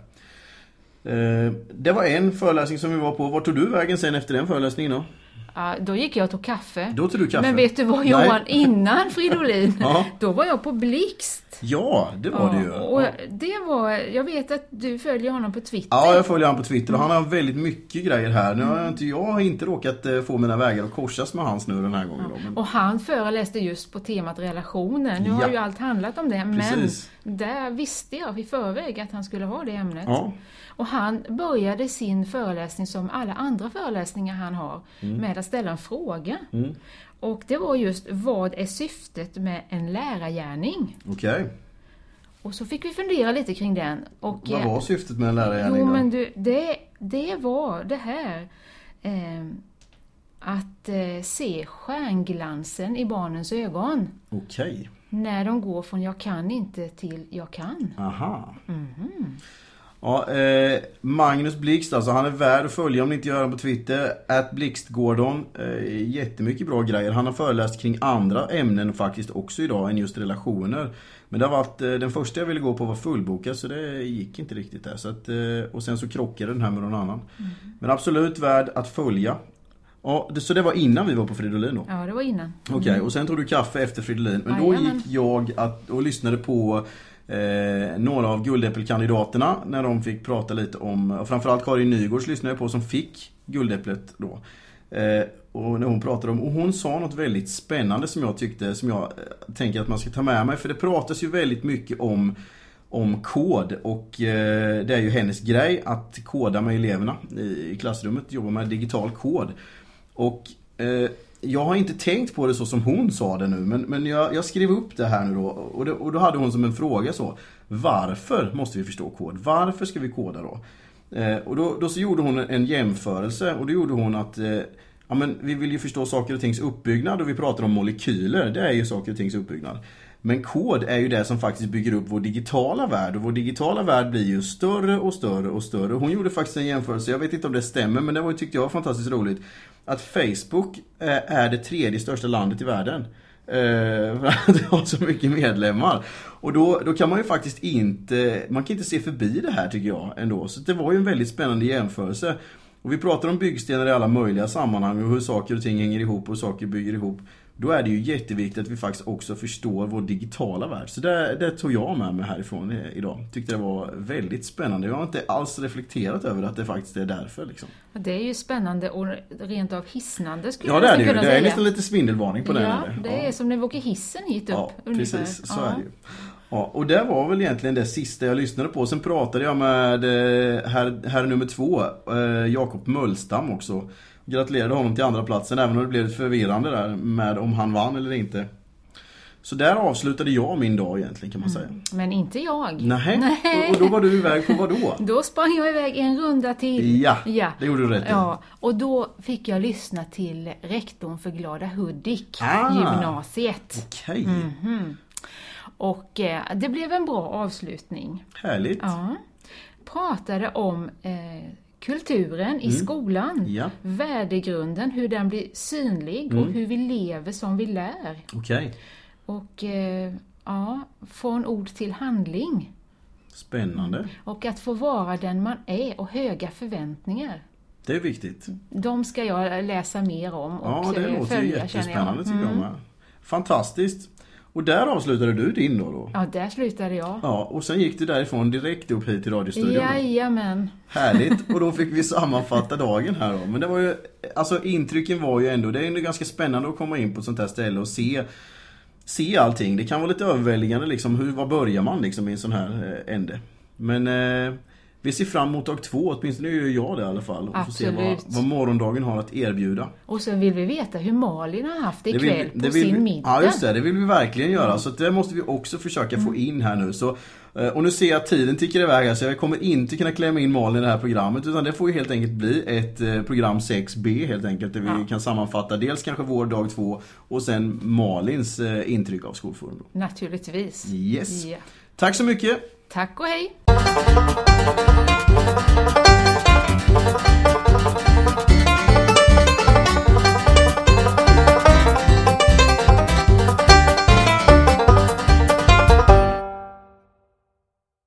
Eh, 1.03 1.53
det 1.73 1.91
var 1.91 2.03
en 2.03 2.31
föreläsning 2.31 2.79
som 2.79 2.91
vi 2.91 2.97
var 2.97 3.11
på. 3.11 3.27
Vart 3.27 3.45
tog 3.45 3.55
du 3.55 3.69
vägen 3.69 3.97
sen 3.97 4.15
efter 4.15 4.33
den 4.33 4.47
föreläsningen 4.47 4.91
då? 4.91 5.03
Ja, 5.53 5.75
då 5.79 5.95
gick 5.95 6.15
jag 6.15 6.23
och 6.23 6.31
tog 6.31 6.43
kaffe. 6.43 6.93
Då 6.95 7.07
tog 7.07 7.19
du 7.19 7.27
kaffe? 7.27 7.47
Men 7.47 7.55
vet 7.55 7.75
du 7.75 7.83
vad 7.83 8.05
Johan, 8.05 8.27
Nej. 8.27 8.43
innan 8.47 9.09
Fridolin, 9.09 9.77
ja. 9.79 10.05
då 10.19 10.31
var 10.31 10.45
jag 10.45 10.63
på 10.63 10.71
Blixt. 10.71 11.57
Ja, 11.59 12.11
det 12.17 12.29
var 12.29 12.39
ja, 12.39 12.53
det 12.53 12.59
ju. 12.59 12.71
Och 12.71 13.01
det 13.29 13.59
var, 13.67 13.89
jag 13.91 14.23
vet 14.23 14.51
att 14.51 14.67
du 14.69 14.99
följer 14.99 15.31
honom 15.31 15.53
på 15.53 15.61
Twitter. 15.61 15.87
Ja, 15.91 16.15
jag 16.15 16.25
följer 16.25 16.47
honom 16.47 16.63
på 16.63 16.67
Twitter 16.67 16.93
och 16.93 16.99
han 16.99 17.11
har 17.11 17.21
väldigt 17.21 17.55
mycket 17.55 18.05
grejer 18.05 18.29
här. 18.29 18.55
Nu 18.55 18.63
har 18.63 18.77
jag 18.77 18.87
inte, 18.87 19.05
jag 19.05 19.23
har 19.23 19.39
inte 19.39 19.65
råkat 19.65 20.05
eh, 20.05 20.21
få 20.21 20.37
mina 20.37 20.57
vägar 20.57 20.83
att 20.83 20.91
korsas 20.91 21.33
med 21.33 21.45
hans 21.45 21.67
nu 21.67 21.81
den 21.81 21.93
här 21.93 22.05
gången. 22.05 22.25
Ja. 22.29 22.41
Men... 22.43 22.57
Och 22.57 22.65
han 22.65 22.99
föreläste 22.99 23.59
just 23.59 23.91
på 23.91 23.99
temat 23.99 24.39
relationer. 24.39 25.19
Nu 25.19 25.31
har 25.31 25.49
ju 25.49 25.57
allt 25.57 25.77
handlat 25.77 26.17
om 26.17 26.29
det, 26.29 26.57
Precis. 26.59 27.09
men 27.23 27.37
där 27.37 27.71
visste 27.71 28.15
jag 28.15 28.39
i 28.39 28.43
förväg 28.43 28.99
att 28.99 29.11
han 29.11 29.23
skulle 29.23 29.45
ha 29.45 29.63
det 29.63 29.71
ämnet. 29.71 30.07
Och 30.67 30.85
han 30.85 31.25
började 31.29 31.87
sin 31.87 32.25
föreläsning 32.25 32.87
som 32.87 33.09
alla 33.09 33.33
andra 33.33 33.69
föreläsningar 33.69 34.35
han 34.35 34.55
har 34.55 34.81
mm. 34.99 35.17
med 35.17 35.37
att 35.41 35.45
ställa 35.45 35.71
en 35.71 35.77
fråga. 35.77 36.37
Mm. 36.53 36.75
Och 37.19 37.43
det 37.47 37.57
var 37.57 37.75
just, 37.75 38.07
vad 38.09 38.53
är 38.57 38.65
syftet 38.65 39.35
med 39.35 39.61
en 39.69 39.93
lärargärning? 39.93 40.97
Okej. 41.05 41.31
Okay. 41.31 41.47
Och 42.41 42.55
så 42.55 42.65
fick 42.65 42.85
vi 42.85 42.89
fundera 42.89 43.31
lite 43.31 43.53
kring 43.53 43.73
den. 43.73 44.05
Och, 44.19 44.49
vad 44.49 44.63
var 44.63 44.81
syftet 44.81 45.17
med 45.19 45.29
en 45.29 45.35
lärargärning 45.35 45.79
Jo, 45.79 45.85
då? 45.85 45.91
men 45.91 46.09
du, 46.09 46.33
det, 46.35 46.77
det 46.99 47.35
var 47.35 47.83
det 47.83 47.95
här 47.95 48.47
eh, 49.01 49.45
att 50.39 50.89
eh, 50.89 51.21
se 51.23 51.65
stjärnglansen 51.65 52.97
i 52.97 53.05
barnens 53.05 53.51
ögon. 53.51 54.07
Okej. 54.29 54.71
Okay. 54.71 54.87
När 55.09 55.45
de 55.45 55.61
går 55.61 55.81
från 55.81 56.01
jag 56.01 56.17
kan 56.17 56.51
inte 56.51 56.89
till 56.89 57.25
jag 57.29 57.51
kan. 57.51 57.93
Aha. 57.97 58.55
Mm 58.67 58.87
-hmm. 58.97 59.41
Ja, 60.01 60.31
eh, 60.31 60.79
Magnus 61.01 61.55
Blixt 61.55 61.93
alltså, 61.93 62.11
han 62.11 62.25
är 62.25 62.29
värd 62.29 62.65
att 62.65 62.71
följa 62.71 63.03
om 63.03 63.09
ni 63.09 63.15
inte 63.15 63.27
gör 63.27 63.43
det 63.45 63.51
på 63.51 63.57
Twitter. 63.57 64.13
At 64.27 64.51
Blixtgårdon. 64.51 65.45
Eh, 65.59 66.09
jättemycket 66.09 66.67
bra 66.67 66.81
grejer. 66.81 67.11
Han 67.11 67.25
har 67.25 67.33
föreläst 67.33 67.81
kring 67.81 67.97
andra 68.01 68.47
ämnen 68.47 68.93
faktiskt 68.93 69.31
också 69.31 69.61
idag 69.61 69.89
än 69.89 69.97
just 69.97 70.17
relationer. 70.17 70.89
Men 71.29 71.39
det 71.39 71.45
har 71.45 71.57
varit, 71.57 71.81
eh, 71.81 71.91
den 71.91 72.11
första 72.11 72.39
jag 72.39 72.47
ville 72.47 72.59
gå 72.59 72.73
på 72.73 72.85
var 72.85 72.95
fullbokad 72.95 73.57
så 73.57 73.67
det 73.67 74.03
gick 74.03 74.39
inte 74.39 74.55
riktigt 74.55 74.83
där. 74.83 74.97
Så 74.97 75.09
att, 75.09 75.29
eh, 75.29 75.35
och 75.71 75.83
sen 75.83 75.97
så 75.97 76.07
krockade 76.07 76.53
den 76.53 76.61
här 76.61 76.71
med 76.71 76.83
någon 76.83 76.95
annan. 76.95 77.21
Mm. 77.37 77.51
Men 77.79 77.89
absolut 77.89 78.39
värd 78.39 78.69
att 78.75 78.87
följa. 78.87 79.37
Ja, 80.03 80.29
det, 80.33 80.41
så 80.41 80.53
det 80.53 80.61
var 80.61 80.73
innan 80.73 81.07
vi 81.07 81.13
var 81.13 81.27
på 81.27 81.35
Fridolin 81.35 81.75
då? 81.75 81.85
Ja, 81.89 82.05
det 82.05 82.13
var 82.13 82.21
innan. 82.21 82.53
Okej, 82.63 82.75
okay, 82.75 82.93
mm. 82.93 83.05
och 83.05 83.13
sen 83.13 83.27
tog 83.27 83.37
du 83.37 83.45
kaffe 83.45 83.83
efter 83.83 84.01
Fridolin. 84.01 84.41
Men 84.45 84.61
då 84.61 84.73
gick 84.73 85.05
jag 85.07 85.51
att, 85.57 85.89
och 85.89 86.01
lyssnade 86.01 86.37
på 86.37 86.85
eh, 87.27 87.97
några 87.97 88.27
av 88.27 88.43
guldäppelkandidaterna 88.43 89.55
när 89.65 89.83
de 89.83 90.03
fick 90.03 90.25
prata 90.25 90.53
lite 90.53 90.77
om, 90.77 91.11
och 91.11 91.27
framförallt 91.27 91.65
Karin 91.65 91.89
Nygårds 91.89 92.27
lyssnade 92.27 92.51
jag 92.51 92.59
på 92.59 92.69
som 92.69 92.81
fick 92.81 93.31
guldäpplet 93.45 94.13
då. 94.17 94.39
Eh, 94.97 95.23
och 95.51 95.79
när 95.79 95.87
hon 95.87 96.01
pratade 96.01 96.31
om, 96.31 96.41
och 96.41 96.51
hon 96.51 96.73
sa 96.73 96.99
något 96.99 97.13
väldigt 97.13 97.49
spännande 97.49 98.07
som 98.07 98.21
jag 98.21 98.37
tyckte, 98.37 98.75
som 98.75 98.89
jag 98.89 99.03
eh, 99.03 99.53
tänker 99.53 99.81
att 99.81 99.87
man 99.87 99.99
ska 99.99 100.09
ta 100.09 100.21
med 100.21 100.45
mig. 100.45 100.57
För 100.57 100.69
det 100.69 100.75
pratas 100.75 101.23
ju 101.23 101.27
väldigt 101.27 101.63
mycket 101.63 101.99
om 101.99 102.35
om 102.91 103.21
kod 103.21 103.73
och 103.83 104.21
eh, 104.21 104.85
det 104.85 104.95
är 104.95 104.99
ju 104.99 105.09
hennes 105.09 105.41
grej 105.41 105.81
att 105.85 106.19
koda 106.25 106.61
med 106.61 106.75
eleverna 106.75 107.17
i, 107.37 107.71
i 107.71 107.77
klassrummet, 107.79 108.33
jobba 108.33 108.49
med 108.49 108.67
digital 108.67 109.11
kod. 109.11 109.51
Och 110.13 110.43
eh, 110.77 111.09
jag 111.41 111.65
har 111.65 111.75
inte 111.75 111.93
tänkt 111.93 112.35
på 112.35 112.47
det 112.47 112.53
så 112.53 112.65
som 112.65 112.81
hon 112.81 113.11
sa 113.11 113.37
det 113.37 113.47
nu, 113.47 113.55
men, 113.55 113.81
men 113.81 114.05
jag, 114.05 114.35
jag 114.35 114.45
skrev 114.45 114.69
upp 114.69 114.97
det 114.97 115.05
här 115.05 115.25
nu 115.25 115.33
då 115.35 115.45
och, 115.45 115.85
det, 115.85 115.91
och 115.91 116.11
då 116.11 116.19
hade 116.19 116.37
hon 116.37 116.51
som 116.51 116.63
en 116.63 116.73
fråga 116.73 117.13
så. 117.13 117.37
Varför 117.67 118.51
måste 118.53 118.77
vi 118.77 118.83
förstå 118.83 119.09
kod? 119.09 119.37
Varför 119.37 119.85
ska 119.85 119.99
vi 119.99 120.11
koda 120.11 120.41
då? 120.41 120.59
Eh, 121.17 121.37
och 121.37 121.55
då, 121.55 121.77
då, 121.81 121.89
så 121.89 121.99
gjorde 121.99 122.21
hon 122.21 122.39
en 122.39 122.65
jämförelse 122.65 123.53
och 123.53 123.65
då 123.65 123.73
gjorde 123.73 123.93
hon 123.93 124.15
att 124.15 124.37
eh, 124.37 124.59
ja, 125.07 125.15
men 125.15 125.37
vi 125.41 125.53
vill 125.53 125.71
ju 125.71 125.79
förstå 125.79 126.05
saker 126.05 126.33
och 126.33 126.41
tings 126.41 126.59
uppbyggnad 126.59 127.21
och 127.21 127.29
vi 127.29 127.33
pratar 127.33 127.63
om 127.63 127.71
molekyler. 127.71 128.49
Det 128.49 128.67
är 128.67 128.71
ju 128.71 128.85
saker 128.85 129.11
och 129.11 129.17
tings 129.17 129.35
uppbyggnad. 129.35 129.77
Men 130.21 130.43
kod 130.43 130.83
är 130.83 130.97
ju 130.97 131.07
det 131.07 131.25
som 131.25 131.39
faktiskt 131.39 131.69
bygger 131.69 131.93
upp 131.93 132.03
vår 132.07 132.19
digitala 132.19 132.87
värld 132.87 133.15
och 133.15 133.21
vår 133.21 133.31
digitala 133.31 133.83
värld 133.83 134.11
blir 134.11 134.25
ju 134.25 134.41
större 134.41 134.99
och 134.99 135.13
större 135.13 135.49
och 135.49 135.63
större. 135.63 135.93
Hon 135.93 136.11
gjorde 136.11 136.29
faktiskt 136.29 136.57
en 136.57 136.65
jämförelse, 136.65 137.11
jag 137.11 137.19
vet 137.19 137.33
inte 137.33 137.47
om 137.47 137.53
det 137.53 137.61
stämmer 137.61 138.01
men 138.01 138.15
det 138.15 138.21
var, 138.21 138.33
tyckte 138.33 138.57
jag 138.57 138.61
var 138.61 138.69
fantastiskt 138.69 139.11
roligt. 139.11 139.41
Att 139.85 140.01
Facebook 140.01 140.77
eh, 140.99 141.33
är 141.33 141.49
det 141.49 141.57
tredje 141.57 141.99
största 141.99 142.27
landet 142.27 142.61
i 142.61 142.63
världen. 142.63 143.05
Eh, 143.47 144.19
för 144.19 144.27
att 144.27 144.53
det 144.53 144.65
har 144.65 144.85
så 144.85 145.03
mycket 145.03 145.31
medlemmar. 145.31 146.05
Och 146.41 146.53
då, 146.53 146.81
då 146.85 146.93
kan 146.93 147.09
man 147.09 147.17
ju 147.17 147.23
faktiskt 147.23 147.59
inte, 147.59 148.43
man 148.49 148.63
kan 148.63 148.75
inte 148.75 148.89
se 148.89 148.99
förbi 148.99 149.39
det 149.39 149.51
här 149.51 149.67
tycker 149.67 149.87
jag 149.87 150.13
ändå. 150.17 150.47
Så 150.47 150.59
det 150.59 150.73
var 150.73 150.91
ju 150.91 150.97
en 150.97 151.05
väldigt 151.05 151.29
spännande 151.29 151.65
jämförelse. 151.65 152.35
Och 152.81 152.91
vi 152.93 152.97
pratar 152.97 153.29
om 153.29 153.37
byggstenar 153.37 153.85
i 153.85 153.91
alla 153.91 154.07
möjliga 154.07 154.47
sammanhang 154.47 155.03
och 155.03 155.09
hur 155.09 155.19
saker 155.19 155.55
och 155.55 155.61
ting 155.61 155.77
hänger 155.77 155.99
ihop 155.99 156.21
och 156.21 156.27
hur 156.27 156.35
saker 156.35 156.65
bygger 156.65 156.93
ihop. 156.93 157.21
Då 157.61 157.71
är 157.71 157.83
det 157.83 157.89
ju 157.89 157.99
jätteviktigt 157.99 158.57
att 158.57 158.67
vi 158.67 158.77
faktiskt 158.77 159.07
också 159.07 159.35
förstår 159.35 159.87
vår 159.87 160.01
digitala 160.01 160.67
värld. 160.67 160.89
Så 160.89 161.01
det, 161.01 161.35
det 161.39 161.51
tog 161.51 161.73
jag 161.73 161.97
med 161.97 162.15
mig 162.15 162.25
härifrån 162.25 162.71
idag. 162.71 163.25
Tyckte 163.33 163.53
det 163.53 163.61
var 163.61 163.93
väldigt 163.97 164.45
spännande. 164.45 164.87
Jag 164.87 164.95
har 164.95 165.03
inte 165.03 165.23
alls 165.27 165.59
reflekterat 165.59 166.25
över 166.25 166.43
att 166.43 166.55
det 166.55 166.65
faktiskt 166.65 166.97
är 166.97 167.05
därför. 167.05 167.45
Liksom. 167.45 167.69
Det 167.93 168.11
är 168.11 168.23
ju 168.23 168.33
spännande 168.33 168.89
och 168.89 169.07
rent 169.39 169.73
av 169.73 169.85
hisnande 169.85 170.51
skulle 170.51 170.73
ja, 170.73 170.79
det 170.79 170.87
är 170.87 170.97
det 170.97 171.03
ju. 171.03 171.13
Det 171.13 171.31
är 171.31 171.41
nästan 171.41 171.63
lite 171.63 171.81
svindelvarning 171.81 172.43
på 172.43 172.53
ja, 172.53 172.59
den. 172.59 172.69
Ja, 172.69 172.81
det 173.03 173.27
är 173.27 173.31
som 173.31 173.49
när 173.49 173.57
vi 173.57 173.63
åker 173.63 173.79
hissen 173.79 174.23
hit 174.27 174.43
upp. 174.43 174.49
Ja, 174.49 174.71
ungefär. 174.85 175.17
precis. 175.17 175.47
Så 175.47 175.59
ja. 175.59 175.69
är 175.69 175.75
det 175.75 175.81
ju. 175.81 175.91
Ja, 176.51 176.71
och 176.73 176.87
det 176.87 177.03
var 177.03 177.29
väl 177.29 177.41
egentligen 177.41 177.75
det 177.75 177.85
sista 177.85 178.25
jag 178.25 178.37
lyssnade 178.37 178.69
på. 178.69 178.85
Sen 178.85 178.99
pratade 178.99 179.43
jag 179.43 179.57
med 179.57 180.03
eh, 180.03 180.69
herr, 180.69 181.07
herr 181.07 181.25
nummer 181.25 181.45
två, 181.45 181.83
eh, 182.11 182.45
Jakob 182.53 182.87
Möllstam 182.87 183.51
också. 183.51 183.89
Gratulerade 184.25 184.73
honom 184.73 184.95
till 184.95 185.03
andra 185.03 185.23
platsen 185.23 185.59
även 185.59 185.77
om 185.77 185.83
det 185.83 185.89
blev 185.89 186.09
förvirrande 186.09 186.69
där 186.69 186.87
med 186.95 187.37
om 187.37 187.53
han 187.53 187.73
vann 187.73 187.95
eller 187.95 188.11
inte. 188.11 188.45
Så 189.41 189.55
där 189.55 189.75
avslutade 189.75 190.31
jag 190.31 190.59
min 190.59 190.75
dag 190.75 190.99
egentligen 190.99 191.31
kan 191.31 191.41
man 191.41 191.49
säga. 191.49 191.67
Mm, 191.67 191.81
men 191.93 192.11
inte 192.11 192.39
jag. 192.39 192.81
Nähä. 192.81 193.17
Nej. 193.17 193.69
Och, 193.69 193.79
då 193.79 193.87
var 193.87 194.01
du 194.01 194.17
iväg 194.17 194.47
på 194.47 194.53
vad 194.53 194.69
då? 194.69 194.95
Då 195.05 195.23
sprang 195.23 195.55
jag 195.57 195.69
iväg 195.69 195.97
en 195.97 196.21
runda 196.21 196.53
till. 196.53 197.01
Ja, 197.01 197.17
ja. 197.25 197.51
det 197.59 197.65
gjorde 197.65 197.81
du 197.81 197.89
rätt 197.89 198.05
Ja, 198.09 198.41
och 198.59 198.75
då 198.75 199.07
fick 199.21 199.47
jag 199.47 199.61
lyssna 199.61 200.03
till 200.05 200.53
rektorn 200.61 201.17
för 201.17 201.29
Glada 201.29 201.65
Hudik, 201.65 202.37
ah, 202.41 202.73
gymnasiet. 202.73 203.87
Okej. 203.87 204.21
Okay. 204.21 204.35
Mm 204.35 204.51
-hmm. 204.63 204.95
Och 205.81 206.19
eh, 206.19 206.41
det 206.55 206.69
blev 206.69 206.91
en 206.91 207.05
bra 207.05 207.27
avslutning. 207.27 208.25
Härligt. 208.35 208.79
Ja. 208.81 209.15
Pratade 209.85 210.49
om 210.49 210.89
eh, 211.01 211.51
kulturen 211.79 212.61
i 212.61 212.67
mm. 212.67 212.77
skolan, 212.77 213.45
ja. 213.47 213.69
värdegrunden, 213.81 214.91
hur 214.91 215.07
den 215.07 215.29
blir 215.29 215.47
synlig 215.53 216.31
mm. 216.31 216.43
och 216.43 216.51
hur 216.51 216.65
vi 216.65 216.77
lever 216.77 217.31
som 217.31 217.57
vi 217.57 217.65
lär. 217.65 218.19
Okay. 218.33 218.71
Och 219.25 219.63
eh, 219.63 220.13
ja, 220.45 220.79
från 221.01 221.45
ord 221.45 221.69
till 221.69 221.91
handling. 221.91 222.73
Spännande. 223.27 224.07
Och 224.23 224.45
att 224.45 224.59
få 224.59 224.73
vara 224.73 225.17
den 225.17 225.43
man 225.43 225.57
är 225.65 226.01
och 226.01 226.09
höga 226.11 226.51
förväntningar. 226.51 227.43
Det 227.85 227.93
är 227.93 227.99
viktigt. 227.99 228.47
De 228.69 229.05
ska 229.05 229.23
jag 229.23 229.65
läsa 229.65 230.01
mer 230.01 230.33
om 230.33 230.59
och 230.59 230.85
Ja, 230.85 230.91
det 230.95 231.07
låter 231.07 231.35
följa, 231.35 231.57
jättespännande 231.57 232.23
tycker 232.23 232.39
jag 232.39 232.47
mm. 232.47 232.59
med. 232.59 232.75
Fantastiskt. 233.21 234.10
Och 234.53 234.63
där 234.63 234.87
avslutade 234.87 235.33
du 235.33 235.51
din 235.51 235.77
då, 235.77 235.91
då? 235.91 236.09
Ja, 236.13 236.25
där 236.33 236.49
slutade 236.49 236.95
jag. 236.95 237.19
Ja, 237.23 237.47
och 237.51 237.63
sen 237.63 237.79
gick 237.79 237.99
du 237.99 238.05
därifrån 238.05 238.51
direkt 238.51 238.91
upp 238.91 239.07
hit 239.07 239.23
till 239.23 239.33
radiostudion? 239.33 239.73
Jajamän. 239.73 240.69
Härligt, 240.87 241.53
och 241.53 241.59
då 241.59 241.71
fick 241.71 241.93
vi 241.93 242.03
sammanfatta 242.03 242.75
dagen 242.75 243.15
här 243.15 243.33
då. 243.33 243.45
Men 243.45 243.61
det 243.61 243.67
var 243.67 243.79
ju, 243.79 243.95
alltså 244.35 244.63
intrycken 244.63 245.21
var 245.21 245.39
ju 245.39 245.49
ändå, 245.49 245.71
det 245.71 245.79
är 245.79 245.87
ändå 245.87 245.99
ganska 245.99 246.25
spännande 246.25 246.69
att 246.69 246.77
komma 246.77 246.97
in 246.97 247.13
på 247.13 247.19
ett 247.19 247.25
sånt 247.25 247.39
här 247.39 247.47
ställe 247.47 247.79
och 247.79 247.87
se 247.87 248.23
Se 249.05 249.37
allting. 249.37 249.77
Det 249.77 249.83
kan 249.83 250.01
vara 250.01 250.11
lite 250.11 250.25
överväldigande 250.25 250.87
liksom, 250.87 251.15
hur, 251.15 251.31
var 251.31 251.45
börjar 251.45 251.81
man 251.81 252.01
liksom 252.01 252.27
i 252.27 252.31
en 252.31 252.37
sån 252.37 252.51
här 252.51 253.03
eh, 253.07 253.15
ände? 253.15 253.39
Men 253.75 254.07
eh, 254.07 254.53
vi 255.03 255.11
ser 255.11 255.25
fram 255.25 255.47
emot 255.47 255.65
dag 255.65 255.83
två, 255.83 256.09
åtminstone 256.09 256.49
gör 256.49 256.67
jag 256.67 256.97
det 256.97 257.03
i 257.03 257.05
alla 257.05 257.21
fall. 257.21 257.49
Och 257.49 257.57
Absolut. 257.57 257.95
får 257.95 258.01
se 258.01 258.25
vad, 258.25 258.35
vad 258.35 258.43
morgondagen 258.43 259.03
har 259.03 259.19
att 259.19 259.33
erbjuda. 259.33 259.89
Och 260.05 260.21
så 260.21 260.35
vill 260.35 260.53
vi 260.53 260.65
veta 260.65 260.97
hur 260.97 261.11
Malin 261.11 261.65
har 261.65 261.79
haft 261.79 262.03
det 262.03 262.09
ikväll 262.09 262.49
vill, 262.53 262.63
på 262.63 262.71
sin 262.71 262.95
vi, 262.95 262.99
middag. 262.99 263.29
Ja, 263.29 263.43
just 263.43 263.61
det. 263.61 263.73
Det 263.73 263.81
vill 263.81 263.93
vi 263.93 264.05
verkligen 264.05 264.51
göra. 264.51 264.65
Mm. 264.65 264.79
Så 264.79 264.89
det 264.89 265.11
måste 265.11 265.35
vi 265.35 265.41
också 265.41 265.77
försöka 265.77 266.15
mm. 266.15 266.27
få 266.27 266.35
in 266.35 266.61
här 266.61 266.75
nu. 266.75 266.93
Så, 266.93 267.17
eh, 267.55 267.67
och 267.67 267.83
nu 267.83 267.91
ser 267.91 268.09
jag 268.09 268.17
att 268.17 268.27
tiden 268.27 268.55
tickar 268.55 268.79
iväg 268.79 269.07
här, 269.07 269.15
så 269.15 269.25
jag 269.25 269.39
kommer 269.39 269.63
inte 269.63 269.97
kunna 269.97 270.11
klämma 270.11 270.39
in 270.39 270.51
Malin 270.51 270.77
i 270.77 270.85
det 270.85 270.91
här 270.91 270.97
programmet. 270.97 271.47
Utan 271.47 271.63
det 271.63 271.73
får 271.73 271.89
ju 271.89 271.95
helt 271.95 272.11
enkelt 272.11 272.33
bli 272.33 272.63
ett 272.65 273.01
eh, 273.01 273.21
program 273.21 273.59
6B 273.59 274.27
helt 274.27 274.45
enkelt. 274.45 274.73
Där 274.73 274.81
vi 274.81 274.87
ja. 274.87 275.05
kan 275.09 275.21
sammanfatta 275.21 275.77
dels 275.77 276.03
kanske 276.03 276.23
vår 276.23 276.45
dag 276.45 276.69
två 276.69 277.01
och 277.27 277.41
sen 277.41 277.79
Malins 277.83 278.59
eh, 278.59 278.93
intryck 278.93 279.25
av 279.25 279.33
Skolforum. 279.33 279.83
Naturligtvis. 279.91 280.87
Yes. 280.93 281.45
Yeah. 281.45 281.61
Tack 281.95 282.15
så 282.15 282.23
mycket. 282.23 282.80
Tack 282.93 283.19
och 283.19 283.27
hej. 283.27 283.51
Thank 285.73 286.07
you. 286.07 286.10